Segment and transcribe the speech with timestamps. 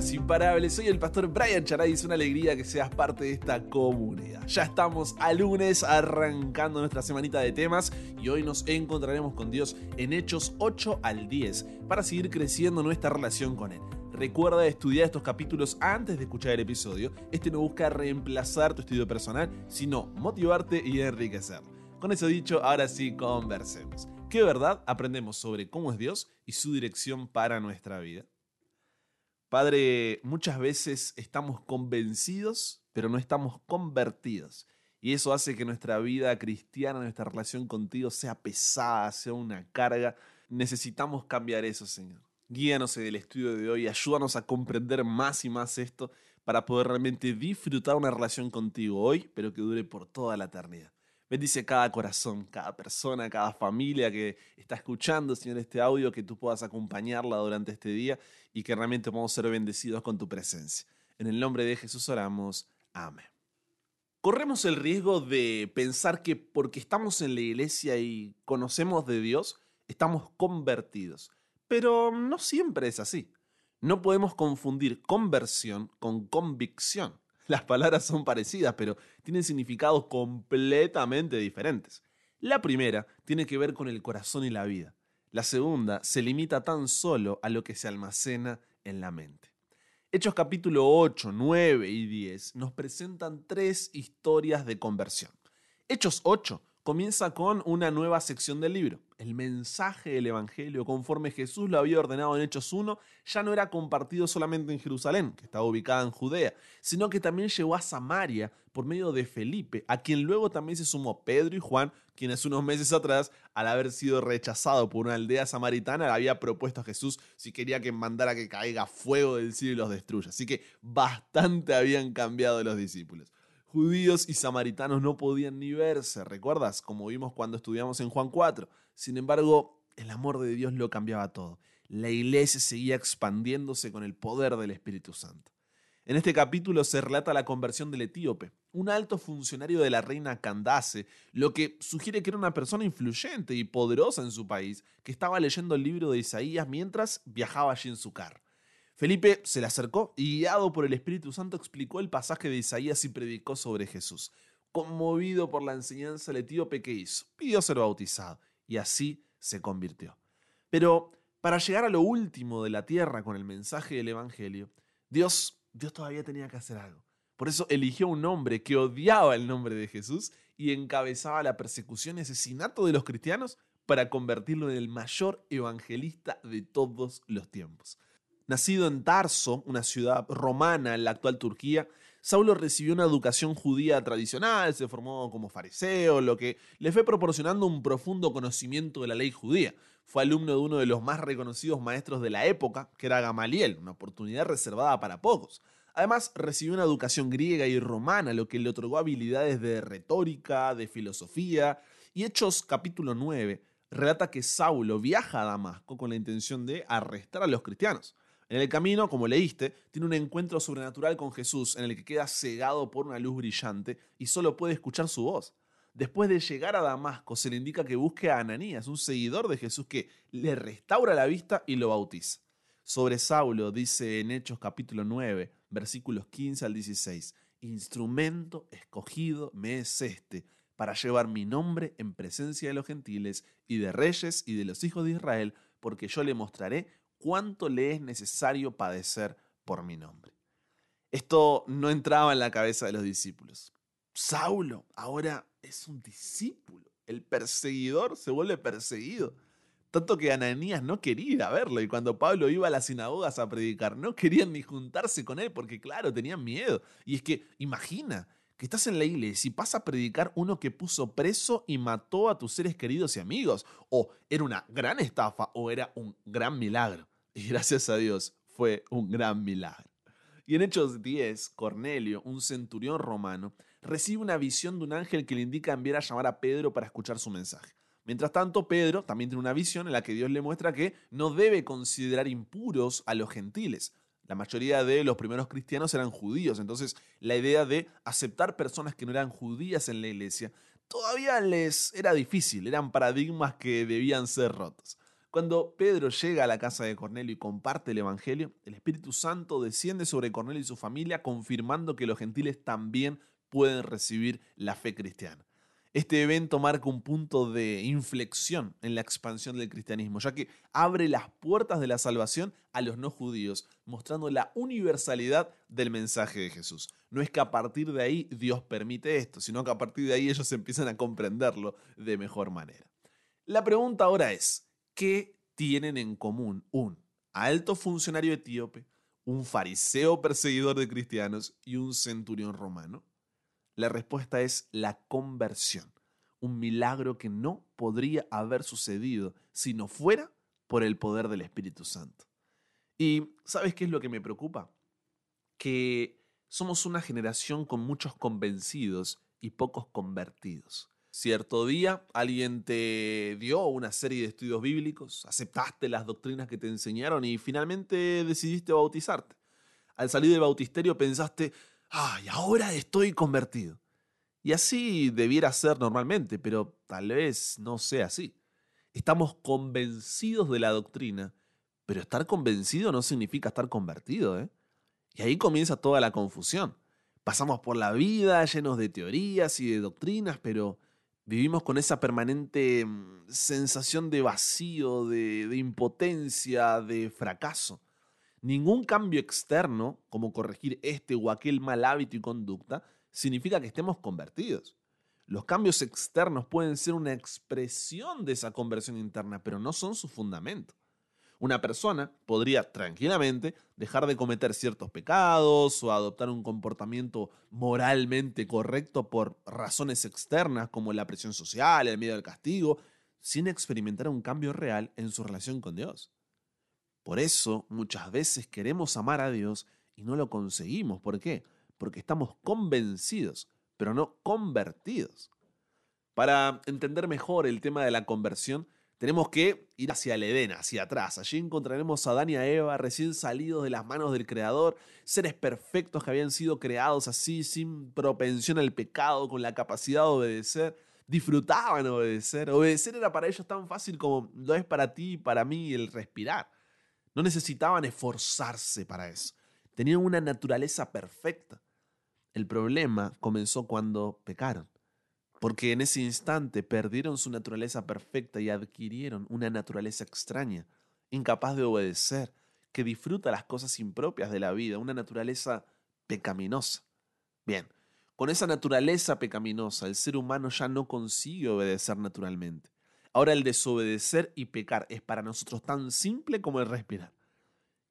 [0.00, 0.72] buenas, imparables.
[0.72, 1.92] Soy el pastor Brian Charay.
[1.92, 4.46] Es una alegría que seas parte de esta comunidad.
[4.46, 9.76] Ya estamos a lunes arrancando nuestra semanita de temas y hoy nos encontraremos con Dios
[9.98, 13.80] en Hechos 8 al 10 para seguir creciendo nuestra relación con Él.
[14.12, 17.12] Recuerda estudiar estos capítulos antes de escuchar el episodio.
[17.30, 21.60] Este no busca reemplazar tu estudio personal, sino motivarte y enriquecer.
[22.00, 24.08] Con eso dicho, ahora sí conversemos.
[24.30, 28.24] ¿Qué verdad aprendemos sobre cómo es Dios y su dirección para nuestra vida?
[29.50, 34.68] Padre, muchas veces estamos convencidos, pero no estamos convertidos.
[35.00, 40.14] Y eso hace que nuestra vida cristiana, nuestra relación contigo sea pesada, sea una carga.
[40.48, 42.22] Necesitamos cambiar eso, Señor.
[42.48, 46.12] Guíanos en el estudio de hoy, ayúdanos a comprender más y más esto
[46.44, 50.92] para poder realmente disfrutar una relación contigo hoy, pero que dure por toda la eternidad.
[51.30, 56.36] Bendice cada corazón, cada persona, cada familia que está escuchando, Señor, este audio, que tú
[56.36, 58.18] puedas acompañarla durante este día
[58.52, 60.88] y que realmente podamos ser bendecidos con tu presencia.
[61.18, 62.68] En el nombre de Jesús oramos.
[62.92, 63.26] Amén.
[64.20, 69.60] Corremos el riesgo de pensar que porque estamos en la iglesia y conocemos de Dios,
[69.86, 71.30] estamos convertidos.
[71.68, 73.30] Pero no siempre es así.
[73.80, 77.19] No podemos confundir conversión con convicción.
[77.50, 82.00] Las palabras son parecidas, pero tienen significados completamente diferentes.
[82.38, 84.94] La primera tiene que ver con el corazón y la vida.
[85.32, 89.48] La segunda se limita tan solo a lo que se almacena en la mente.
[90.12, 95.32] Hechos capítulo 8, 9 y 10 nos presentan tres historias de conversión.
[95.88, 99.00] Hechos 8 comienza con una nueva sección del libro.
[99.18, 103.68] El mensaje del Evangelio, conforme Jesús lo había ordenado en Hechos 1, ya no era
[103.68, 108.50] compartido solamente en Jerusalén, que estaba ubicada en Judea, sino que también llegó a Samaria
[108.72, 112.64] por medio de Felipe, a quien luego también se sumó Pedro y Juan, quienes unos
[112.64, 117.20] meses atrás, al haber sido rechazado por una aldea samaritana, le había propuesto a Jesús
[117.36, 120.30] si quería que mandara que caiga fuego del cielo y los destruya.
[120.30, 123.30] Así que bastante habían cambiado los discípulos
[123.70, 126.82] judíos y samaritanos no podían ni verse, ¿recuerdas?
[126.82, 128.68] Como vimos cuando estudiamos en Juan 4.
[128.94, 131.60] Sin embargo, el amor de Dios lo cambiaba todo.
[131.88, 135.52] La iglesia seguía expandiéndose con el poder del Espíritu Santo.
[136.04, 140.40] En este capítulo se relata la conversión del etíope, un alto funcionario de la reina
[140.40, 145.12] Candace, lo que sugiere que era una persona influyente y poderosa en su país, que
[145.12, 148.40] estaba leyendo el libro de Isaías mientras viajaba allí en su carro.
[149.00, 153.02] Felipe se le acercó y guiado por el Espíritu Santo explicó el pasaje de Isaías
[153.06, 154.30] y predicó sobre Jesús.
[154.72, 157.02] Conmovido por la enseñanza, el etíope que
[157.34, 160.18] pidió ser bautizado y así se convirtió.
[160.68, 164.68] Pero para llegar a lo último de la tierra con el mensaje del Evangelio,
[165.08, 167.02] Dios, Dios todavía tenía que hacer algo.
[167.38, 172.18] Por eso eligió un hombre que odiaba el nombre de Jesús y encabezaba la persecución
[172.18, 173.56] y asesinato de los cristianos
[173.86, 177.98] para convertirlo en el mayor evangelista de todos los tiempos.
[178.50, 181.86] Nacido en Tarso, una ciudad romana en la actual Turquía,
[182.20, 187.64] Saulo recibió una educación judía tradicional, se formó como fariseo, lo que le fue proporcionando
[187.66, 189.76] un profundo conocimiento de la ley judía.
[190.04, 193.78] Fue alumno de uno de los más reconocidos maestros de la época, que era Gamaliel,
[193.80, 195.62] una oportunidad reservada para pocos.
[195.94, 200.88] Además, recibió una educación griega y romana, lo que le otorgó habilidades de retórica, de
[200.88, 201.80] filosofía,
[202.14, 203.62] y Hechos capítulo 9
[203.92, 208.16] relata que Saulo viaja a Damasco con la intención de arrestar a los cristianos.
[208.50, 212.26] En el camino, como leíste, tiene un encuentro sobrenatural con Jesús en el que queda
[212.26, 215.54] cegado por una luz brillante y solo puede escuchar su voz.
[215.94, 219.56] Después de llegar a Damasco, se le indica que busque a Ananías, un seguidor de
[219.56, 222.40] Jesús que le restaura la vista y lo bautiza.
[222.82, 230.02] Sobre Saulo dice en Hechos capítulo 9, versículos 15 al 16, Instrumento escogido me es
[230.02, 230.44] este
[230.74, 234.82] para llevar mi nombre en presencia de los gentiles y de reyes y de los
[234.82, 240.32] hijos de Israel, porque yo le mostraré cuánto le es necesario padecer por mi nombre.
[241.12, 243.72] Esto no entraba en la cabeza de los discípulos.
[244.14, 246.90] Saulo ahora es un discípulo.
[247.06, 249.34] El perseguidor se vuelve perseguido.
[249.90, 253.96] Tanto que Ananías no quería verlo y cuando Pablo iba a las sinagogas a predicar
[253.96, 256.80] no querían ni juntarse con él porque claro, tenían miedo.
[257.04, 260.70] Y es que imagina que estás en la iglesia y pasa a predicar uno que
[260.70, 263.66] puso preso y mató a tus seres queridos y amigos.
[263.88, 267.09] O era una gran estafa o era un gran milagro.
[267.34, 269.88] Y gracias a Dios fue un gran milagro.
[270.46, 275.36] Y en Hechos 10, Cornelio, un centurión romano, recibe una visión de un ángel que
[275.36, 277.76] le indica enviar a llamar a Pedro para escuchar su mensaje.
[278.04, 281.30] Mientras tanto, Pedro también tiene una visión en la que Dios le muestra que no
[281.30, 283.92] debe considerar impuros a los gentiles.
[284.26, 289.06] La mayoría de los primeros cristianos eran judíos, entonces la idea de aceptar personas que
[289.06, 290.52] no eran judías en la iglesia
[290.88, 294.98] todavía les era difícil, eran paradigmas que debían ser rotos.
[295.30, 299.62] Cuando Pedro llega a la casa de Cornelio y comparte el Evangelio, el Espíritu Santo
[299.62, 304.92] desciende sobre Cornelio y su familia confirmando que los gentiles también pueden recibir la fe
[304.92, 305.46] cristiana.
[305.92, 311.08] Este evento marca un punto de inflexión en la expansión del cristianismo, ya que abre
[311.08, 316.50] las puertas de la salvación a los no judíos, mostrando la universalidad del mensaje de
[316.50, 316.88] Jesús.
[317.08, 320.14] No es que a partir de ahí Dios permite esto, sino que a partir de
[320.14, 322.86] ahí ellos empiezan a comprenderlo de mejor manera.
[323.46, 324.69] La pregunta ahora es,
[325.00, 327.02] ¿qué tienen en común un
[327.32, 328.84] alto funcionario etíope,
[329.24, 333.02] un fariseo perseguidor de cristianos y un centurión romano?
[333.76, 335.90] La respuesta es la conversión,
[336.40, 340.30] un milagro que no podría haber sucedido si no fuera
[340.66, 342.26] por el poder del Espíritu Santo.
[342.98, 344.70] ¿Y sabes qué es lo que me preocupa?
[345.56, 350.89] Que somos una generación con muchos convencidos y pocos convertidos.
[351.12, 356.68] Cierto día alguien te dio una serie de estudios bíblicos, aceptaste las doctrinas que te
[356.68, 359.34] enseñaron y finalmente decidiste bautizarte.
[359.96, 361.52] Al salir del bautisterio pensaste,
[361.88, 363.80] ¡ay, ahora estoy convertido!
[364.42, 368.36] Y así debiera ser normalmente, pero tal vez no sea así.
[368.92, 371.34] Estamos convencidos de la doctrina,
[371.86, 374.48] pero estar convencido no significa estar convertido, ¿eh?
[375.16, 376.76] Y ahí comienza toda la confusión.
[377.24, 380.78] Pasamos por la vida llenos de teorías y de doctrinas, pero
[381.24, 387.80] vivimos con esa permanente mm, sensación de vacío, de, de impotencia, de fracaso.
[388.42, 393.98] Ningún cambio externo, como corregir este o aquel mal hábito y conducta, significa que estemos
[393.98, 394.76] convertidos.
[395.26, 400.08] Los cambios externos pueden ser una expresión de esa conversión interna, pero no son su
[400.08, 400.74] fundamento.
[401.40, 409.08] Una persona podría tranquilamente dejar de cometer ciertos pecados o adoptar un comportamiento moralmente correcto
[409.08, 412.76] por razones externas como la presión social, el miedo al castigo,
[413.20, 416.12] sin experimentar un cambio real en su relación con Dios.
[417.02, 419.66] Por eso muchas veces queremos amar a Dios
[419.96, 421.00] y no lo conseguimos.
[421.00, 421.42] ¿Por qué?
[421.78, 423.48] Porque estamos convencidos,
[423.78, 425.30] pero no convertidos.
[426.12, 428.68] Para entender mejor el tema de la conversión,
[429.00, 431.16] tenemos que ir hacia el Edén, hacia atrás.
[431.16, 435.32] Allí encontraremos a Adán y a Eva recién salidos de las manos del Creador, seres
[435.32, 440.76] perfectos que habían sido creados así, sin propensión al pecado, con la capacidad de obedecer.
[441.06, 442.50] Disfrutaban obedecer.
[442.50, 445.90] Obedecer era para ellos tan fácil como lo es para ti y para mí el
[445.90, 446.50] respirar.
[447.14, 449.34] No necesitaban esforzarse para eso.
[449.74, 451.62] Tenían una naturaleza perfecta.
[452.34, 454.68] El problema comenzó cuando pecaron
[455.40, 460.66] porque en ese instante perdieron su naturaleza perfecta y adquirieron una naturaleza extraña,
[461.10, 462.32] incapaz de obedecer,
[462.72, 465.64] que disfruta las cosas impropias de la vida, una naturaleza
[466.06, 466.82] pecaminosa.
[467.46, 467.66] Bien,
[468.16, 472.70] con esa naturaleza pecaminosa el ser humano ya no consigue obedecer naturalmente.
[473.14, 477.12] Ahora el desobedecer y pecar es para nosotros tan simple como el respirar.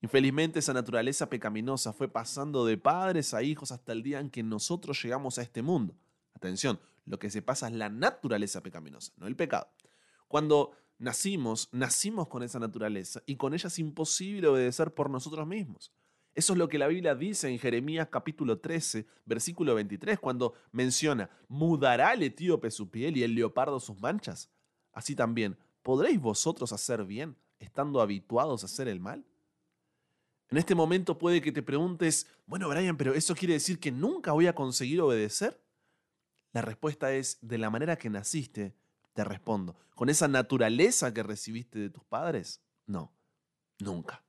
[0.02, 4.44] Infelizmente esa naturaleza pecaminosa fue pasando de padres a hijos hasta el día en que
[4.44, 5.96] nosotros llegamos a este mundo.
[6.36, 9.68] Atención, lo que se pasa es la naturaleza pecaminosa, no el pecado.
[10.28, 15.92] Cuando nacimos, nacimos con esa naturaleza y con ella es imposible obedecer por nosotros mismos.
[16.36, 21.32] Eso es lo que la Biblia dice en Jeremías capítulo 13, versículo 23, cuando menciona,
[21.48, 24.52] ¿mudará el etíope su piel y el leopardo sus manchas?
[24.94, 29.26] Así también, ¿podréis vosotros hacer bien estando habituados a hacer el mal?
[30.52, 34.32] En este momento puede que te preguntes, bueno, Brian, pero ¿eso quiere decir que nunca
[34.32, 35.60] voy a conseguir obedecer?
[36.52, 38.76] La respuesta es, de la manera que naciste,
[39.14, 42.62] te respondo, ¿con esa naturaleza que recibiste de tus padres?
[42.86, 43.14] No,
[43.80, 44.24] nunca.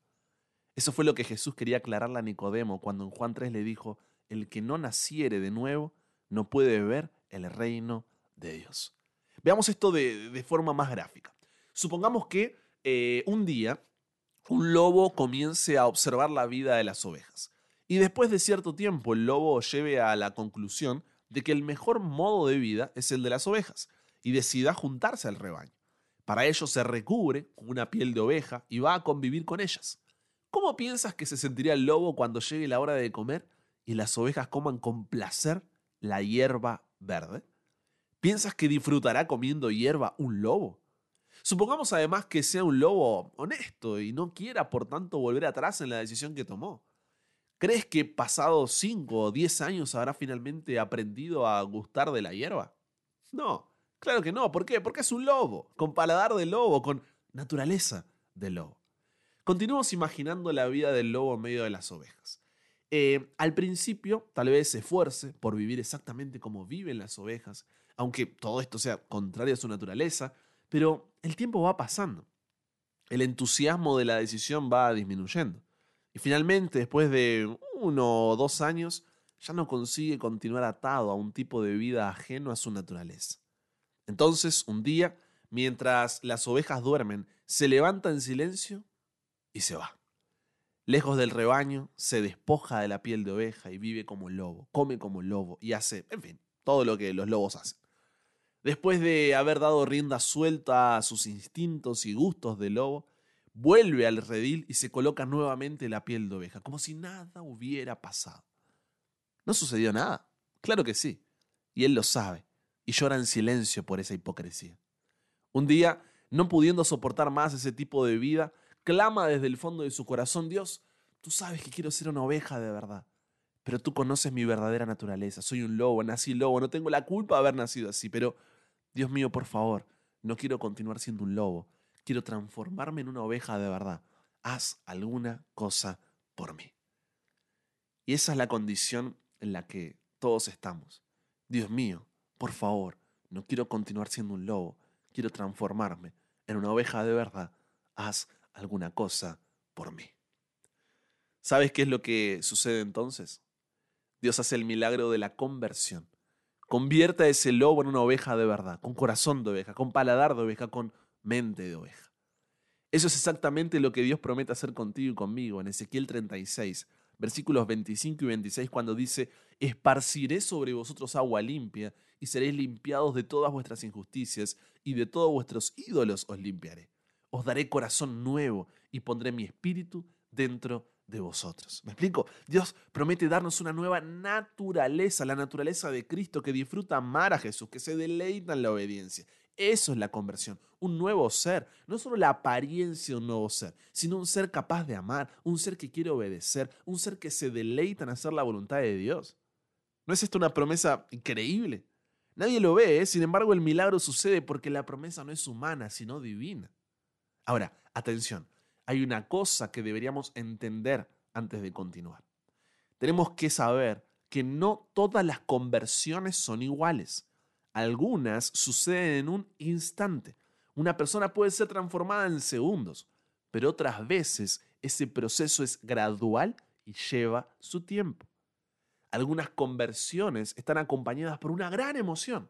[0.77, 3.99] Eso fue lo que Jesús quería aclararle a Nicodemo cuando en Juan 3 le dijo,
[4.29, 5.93] el que no naciere de nuevo
[6.29, 8.95] no puede ver el reino de Dios.
[9.43, 11.35] Veamos esto de, forma más gráfica.
[11.73, 13.83] Supongamos que eh, un día
[14.51, 17.53] un lobo comience a observar la vida de las ovejas
[17.87, 22.01] y después de cierto tiempo el lobo lleve a la conclusión de que el mejor
[22.01, 23.89] modo de vida es el de las ovejas
[24.23, 25.73] y decida juntarse al rebaño.
[26.25, 30.01] Para ello se recubre con una piel de oveja y va a convivir con ellas.
[30.51, 33.49] ¿Cómo piensas que se sentiría el lobo cuando llegue la hora de comer
[33.87, 35.63] y las ovejas coman con placer
[36.01, 37.45] la hierba verde?
[38.21, 40.81] ¿Piensas que disfrutará comiendo hierba un lobo?
[41.43, 45.89] Supongamos además que sea un lobo honesto y no quiera por tanto volver atrás en
[45.91, 46.85] la decisión que tomó.
[47.61, 52.73] ¿Crees que pasados 5 o 10 años habrá finalmente aprendido a gustar de la hierba?
[53.33, 54.51] No, claro que no.
[54.51, 54.81] ¿Por qué?
[54.81, 57.03] Porque es un lobo, con paladar de lobo, con
[57.35, 58.81] naturaleza de lobo.
[59.45, 62.41] Continuamos imaginando la vida del lobo en medio de las ovejas.
[62.91, 68.25] Eh, al principio, tal vez se esfuerce por vivir exactamente como viven las ovejas, aunque
[68.25, 70.33] todo esto sea contrario a su naturaleza,
[70.71, 72.25] pero el tiempo va pasando.
[73.11, 75.61] el entusiasmo de la decisión va disminuyendo.
[76.13, 79.05] Y finalmente, después de uno o dos años,
[79.41, 83.39] ya no consigue continuar atado a un tipo de vida ajeno a su naturaleza.
[84.07, 85.19] Entonces, un día,
[85.51, 88.85] mientras las ovejas duermen, se levanta en silencio
[89.53, 89.99] y se va.
[90.85, 94.99] Lejos del rebaño, se despoja de la piel de oveja y vive como lobo, come
[94.99, 97.79] como lobo y hace, en fin, todo lo que los lobos hacen.
[98.63, 103.07] Después de haber dado rienda suelta a sus instintos y gustos de lobo,
[103.53, 108.01] vuelve al redil y se coloca nuevamente la piel de oveja, como si nada hubiera
[108.01, 108.45] pasado.
[109.45, 110.29] ¿No sucedió nada?
[110.61, 111.25] Claro que sí.
[111.75, 112.47] Y él lo sabe,
[112.85, 114.79] y llora en silencio por esa hipocresía.
[115.53, 118.53] Un día, no pudiendo soportar más ese tipo de vida,
[118.85, 120.83] clama desde el fondo de su corazón, Dios,
[121.21, 123.07] tú sabes que quiero ser una oveja de verdad,
[123.63, 127.37] pero tú conoces mi verdadera naturaleza, soy un lobo, nací lobo, no tengo la culpa
[127.37, 128.37] de haber nacido así, pero
[128.95, 129.87] Dios mío, por favor,
[130.23, 131.69] no quiero continuar siendo un lobo,
[132.05, 134.03] quiero transformarme en una oveja de verdad.
[134.43, 135.99] Haz alguna cosa
[136.35, 136.73] por mí.
[138.07, 141.03] Y esa es la condición en la que todos estamos.
[141.49, 142.07] Dios mío,
[142.39, 142.97] por favor,
[143.29, 144.77] no quiero continuar siendo un lobo,
[145.13, 146.13] quiero transformarme
[146.47, 147.53] en una oveja de verdad.
[147.97, 149.39] Haz alguna cosa
[149.75, 150.05] por mí.
[151.41, 153.41] ¿Sabes qué es lo que sucede entonces?
[154.21, 156.07] Dios hace el milagro de la conversión.
[156.69, 160.35] Convierte a ese lobo en una oveja de verdad, con corazón de oveja, con paladar
[160.35, 162.13] de oveja, con mente de oveja.
[162.93, 167.67] Eso es exactamente lo que Dios promete hacer contigo y conmigo en Ezequiel 36, versículos
[167.67, 173.53] 25 y 26, cuando dice, esparciré sobre vosotros agua limpia y seréis limpiados de todas
[173.53, 176.91] vuestras injusticias y de todos vuestros ídolos os limpiaré.
[177.31, 181.83] Os daré corazón nuevo y pondré mi espíritu dentro de vosotros.
[181.85, 182.27] ¿Me explico?
[182.47, 187.69] Dios promete darnos una nueva naturaleza, la naturaleza de Cristo que disfruta amar a Jesús,
[187.69, 189.27] que se deleita en la obediencia.
[189.57, 193.75] Eso es la conversión, un nuevo ser, no solo la apariencia de un nuevo ser,
[193.93, 197.51] sino un ser capaz de amar, un ser que quiere obedecer, un ser que se
[197.51, 199.37] deleita en hacer la voluntad de Dios.
[200.07, 201.85] ¿No es esto una promesa increíble?
[202.35, 203.07] Nadie lo ve, ¿eh?
[203.07, 206.71] sin embargo el milagro sucede porque la promesa no es humana, sino divina.
[207.45, 208.47] Ahora, atención,
[208.87, 212.25] hay una cosa que deberíamos entender antes de continuar.
[212.99, 217.30] Tenemos que saber que no todas las conversiones son iguales.
[217.73, 220.37] Algunas suceden en un instante.
[220.75, 223.09] Una persona puede ser transformada en segundos,
[223.51, 228.27] pero otras veces ese proceso es gradual y lleva su tiempo.
[229.11, 232.49] Algunas conversiones están acompañadas por una gran emoción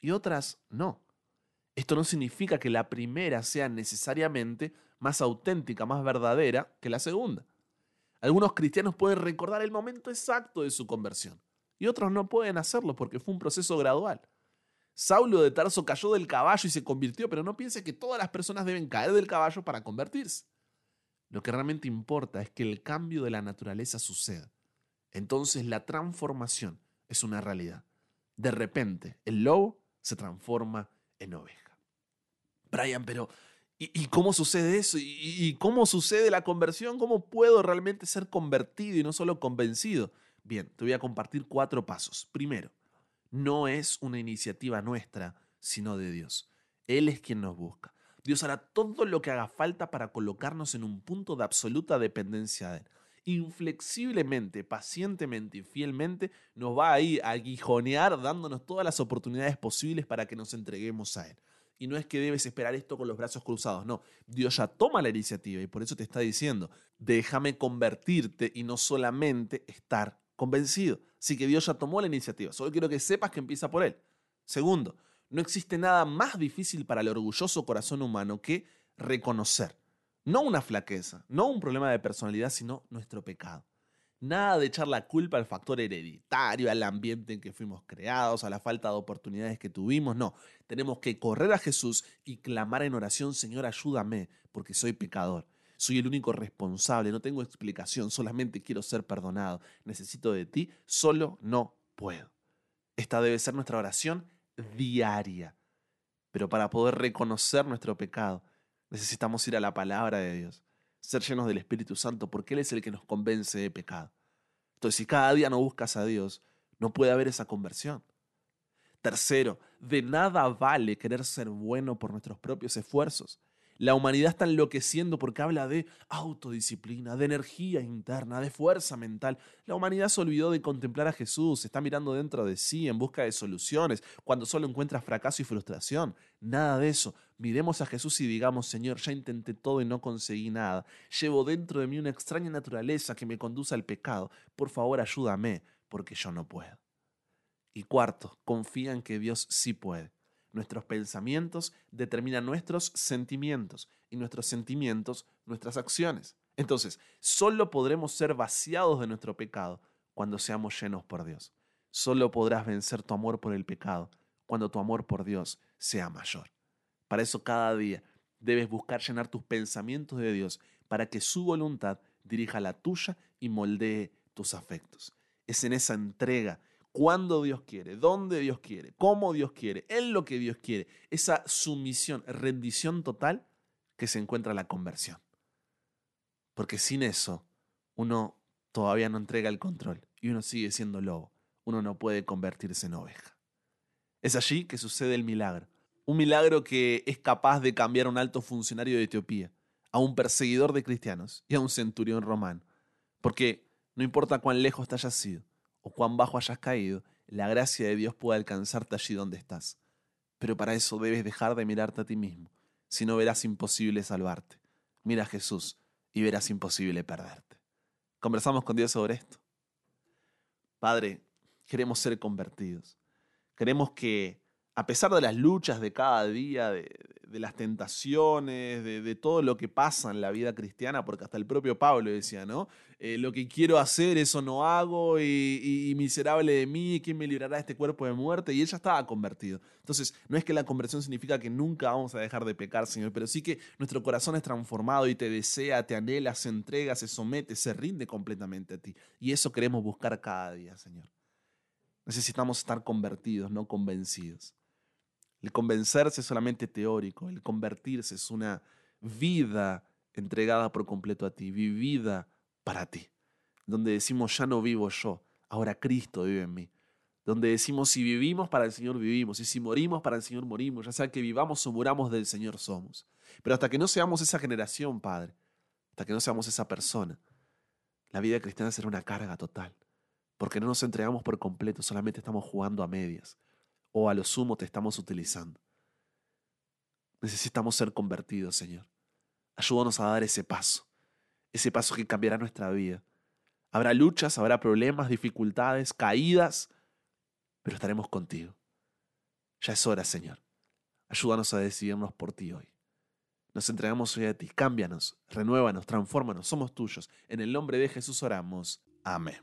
[0.00, 1.00] y otras no.
[1.74, 7.44] Esto no significa que la primera sea necesariamente más auténtica, más verdadera que la segunda.
[8.20, 11.40] Algunos cristianos pueden recordar el momento exacto de su conversión
[11.78, 14.20] y otros no pueden hacerlo porque fue un proceso gradual.
[15.00, 18.30] Saulo de Tarso cayó del caballo y se convirtió, pero no piense que todas las
[18.30, 20.44] personas deben caer del caballo para convertirse.
[21.28, 24.52] Lo que realmente importa es que el cambio de la naturaleza suceda.
[25.12, 27.84] Entonces la transformación es una realidad.
[28.34, 30.90] De repente, el lobo se transforma
[31.20, 31.78] en oveja.
[32.68, 33.28] Brian, pero
[33.78, 34.98] ¿y, cómo sucede eso?
[35.00, 36.98] ¿Y cómo sucede la conversión?
[36.98, 40.12] ¿Cómo puedo realmente ser convertido y no solo convencido?
[40.42, 42.28] Bien, te voy a compartir cuatro pasos.
[42.32, 42.72] Primero,
[43.30, 46.50] no es una iniciativa nuestra, sino de Dios.
[46.86, 47.94] Él es quien nos busca.
[48.24, 52.70] Dios hará todo lo que haga falta para colocarnos en un punto de absoluta dependencia
[52.70, 52.88] de Él.
[53.24, 60.06] Inflexiblemente, pacientemente y fielmente nos va a ir a aguijonear dándonos todas las oportunidades posibles
[60.06, 61.36] para que nos entreguemos a Él.
[61.78, 64.02] Y no es que debes esperar esto con los brazos cruzados, no.
[64.26, 68.76] Dios ya toma la iniciativa y por eso te está diciendo, déjame convertirte y no
[68.76, 71.00] solamente estar convencido.
[71.18, 72.52] Así que Dios ya tomó la iniciativa.
[72.52, 73.96] Solo quiero que sepas que empieza por Él.
[74.44, 74.96] Segundo,
[75.30, 78.64] no existe nada más difícil para el orgulloso corazón humano que
[78.96, 79.76] reconocer.
[80.24, 83.64] No una flaqueza, no un problema de personalidad, sino nuestro pecado.
[84.20, 88.50] Nada de echar la culpa al factor hereditario, al ambiente en que fuimos creados, a
[88.50, 90.14] la falta de oportunidades que tuvimos.
[90.14, 90.34] No,
[90.68, 95.46] tenemos que correr a Jesús y clamar en oración, Señor, ayúdame, porque soy pecador.
[95.78, 99.60] Soy el único responsable, no tengo explicación, solamente quiero ser perdonado.
[99.84, 102.32] Necesito de ti, solo no puedo.
[102.96, 104.28] Esta debe ser nuestra oración
[104.76, 105.56] diaria.
[106.32, 108.42] Pero para poder reconocer nuestro pecado,
[108.90, 110.64] necesitamos ir a la palabra de Dios,
[110.98, 114.12] ser llenos del Espíritu Santo, porque Él es el que nos convence de pecado.
[114.74, 116.42] Entonces, si cada día no buscas a Dios,
[116.80, 118.02] no puede haber esa conversión.
[119.00, 123.38] Tercero, de nada vale querer ser bueno por nuestros propios esfuerzos.
[123.80, 129.38] La humanidad está enloqueciendo porque habla de autodisciplina, de energía interna, de fuerza mental.
[129.66, 133.22] La humanidad se olvidó de contemplar a Jesús, está mirando dentro de sí en busca
[133.22, 136.16] de soluciones, cuando solo encuentra fracaso y frustración.
[136.40, 137.14] Nada de eso.
[137.36, 140.84] Miremos a Jesús y digamos, Señor, ya intenté todo y no conseguí nada.
[141.20, 144.32] Llevo dentro de mí una extraña naturaleza que me conduce al pecado.
[144.56, 146.76] Por favor, ayúdame, porque yo no puedo.
[147.74, 150.10] Y cuarto, confía en que Dios sí puede.
[150.58, 156.34] Nuestros pensamientos determinan nuestros sentimientos y nuestros sentimientos nuestras acciones.
[156.56, 159.80] Entonces, solo podremos ser vaciados de nuestro pecado
[160.14, 161.52] cuando seamos llenos por Dios.
[161.92, 164.10] Solo podrás vencer tu amor por el pecado
[164.46, 166.50] cuando tu amor por Dios sea mayor.
[167.06, 168.02] Para eso cada día
[168.40, 173.48] debes buscar llenar tus pensamientos de Dios para que su voluntad dirija la tuya y
[173.48, 175.12] moldee tus afectos.
[175.46, 176.58] Es en esa entrega
[176.98, 181.44] cuando Dios quiere, dónde Dios quiere, cómo Dios quiere, en lo que Dios quiere, esa
[181.46, 183.46] sumisión, rendición total
[183.96, 185.20] que se encuentra la conversión.
[186.54, 187.46] Porque sin eso,
[187.94, 188.36] uno
[188.72, 191.32] todavía no entrega el control y uno sigue siendo lobo.
[191.62, 193.38] Uno no puede convertirse en oveja.
[194.20, 195.68] Es allí que sucede el milagro.
[196.04, 199.52] Un milagro que es capaz de cambiar a un alto funcionario de Etiopía,
[199.92, 202.60] a un perseguidor de cristianos y a un centurión romano.
[203.20, 205.44] Porque no importa cuán lejos te hayas sido,
[205.82, 209.78] o cuán bajo hayas caído, la gracia de Dios puede alcanzarte allí donde estás.
[210.38, 212.50] Pero para eso debes dejar de mirarte a ti mismo,
[212.88, 214.58] si no verás imposible salvarte.
[215.02, 215.78] Mira a Jesús
[216.12, 217.56] y verás imposible perderte.
[218.20, 219.38] Conversamos con Dios sobre esto.
[220.78, 221.20] Padre,
[221.66, 222.98] queremos ser convertidos.
[223.56, 224.40] Queremos que
[224.74, 226.88] a pesar de las luchas de cada día, de,
[227.32, 231.78] las tentaciones, de, todo lo que pasa en la vida cristiana, porque hasta el propio
[231.78, 232.68] Pablo decía, ¿no?
[232.98, 237.56] Eh, lo que quiero hacer, eso no hago, y, miserable de mí, ¿quién me librará
[237.56, 238.52] de este cuerpo de muerte?
[238.52, 239.60] Y él ya estaba convertido.
[239.80, 243.12] Entonces, no es que la conversión significa que nunca vamos a dejar de pecar, Señor,
[243.12, 247.08] pero sí que nuestro corazón es transformado y te desea, te anhela, se entrega, se
[247.08, 248.94] somete, se rinde completamente a ti.
[249.20, 251.08] Y eso queremos buscar cada día, Señor.
[252.04, 254.54] Necesitamos estar convertidos, no convencidos.
[255.40, 258.62] El convencerse es solamente teórico, el convertirse es una
[259.00, 262.28] vida entregada por completo a ti, vivida
[262.64, 263.08] para ti,
[263.66, 266.70] donde decimos ya no vivo yo, ahora Cristo vive en mí,
[267.24, 270.86] donde decimos si vivimos para el Señor vivimos y si morimos para el Señor morimos,
[270.86, 273.06] ya sea que vivamos o muramos del Señor somos.
[273.42, 275.36] Pero hasta que no seamos esa generación, Padre,
[275.90, 277.18] hasta que no seamos esa persona,
[278.10, 279.76] la vida cristiana será una carga total,
[280.36, 283.38] porque no nos entregamos por completo, solamente estamos jugando a medias
[283.98, 285.60] o a lo sumo te estamos utilizando.
[287.20, 288.86] Necesitamos ser convertidos, Señor.
[289.56, 290.86] Ayúdanos a dar ese paso,
[291.52, 293.02] ese paso que cambiará nuestra vida.
[293.70, 296.70] Habrá luchas, habrá problemas, dificultades, caídas,
[297.62, 298.54] pero estaremos contigo.
[299.60, 300.40] Ya es hora, Señor.
[301.08, 302.68] Ayúdanos a decidirnos por ti hoy.
[303.52, 304.46] Nos entregamos hoy a ti.
[304.46, 306.46] Cámbianos, renuévanos, transfórmanos.
[306.46, 307.10] Somos tuyos.
[307.26, 308.80] En el nombre de Jesús oramos.
[309.02, 309.42] Amén.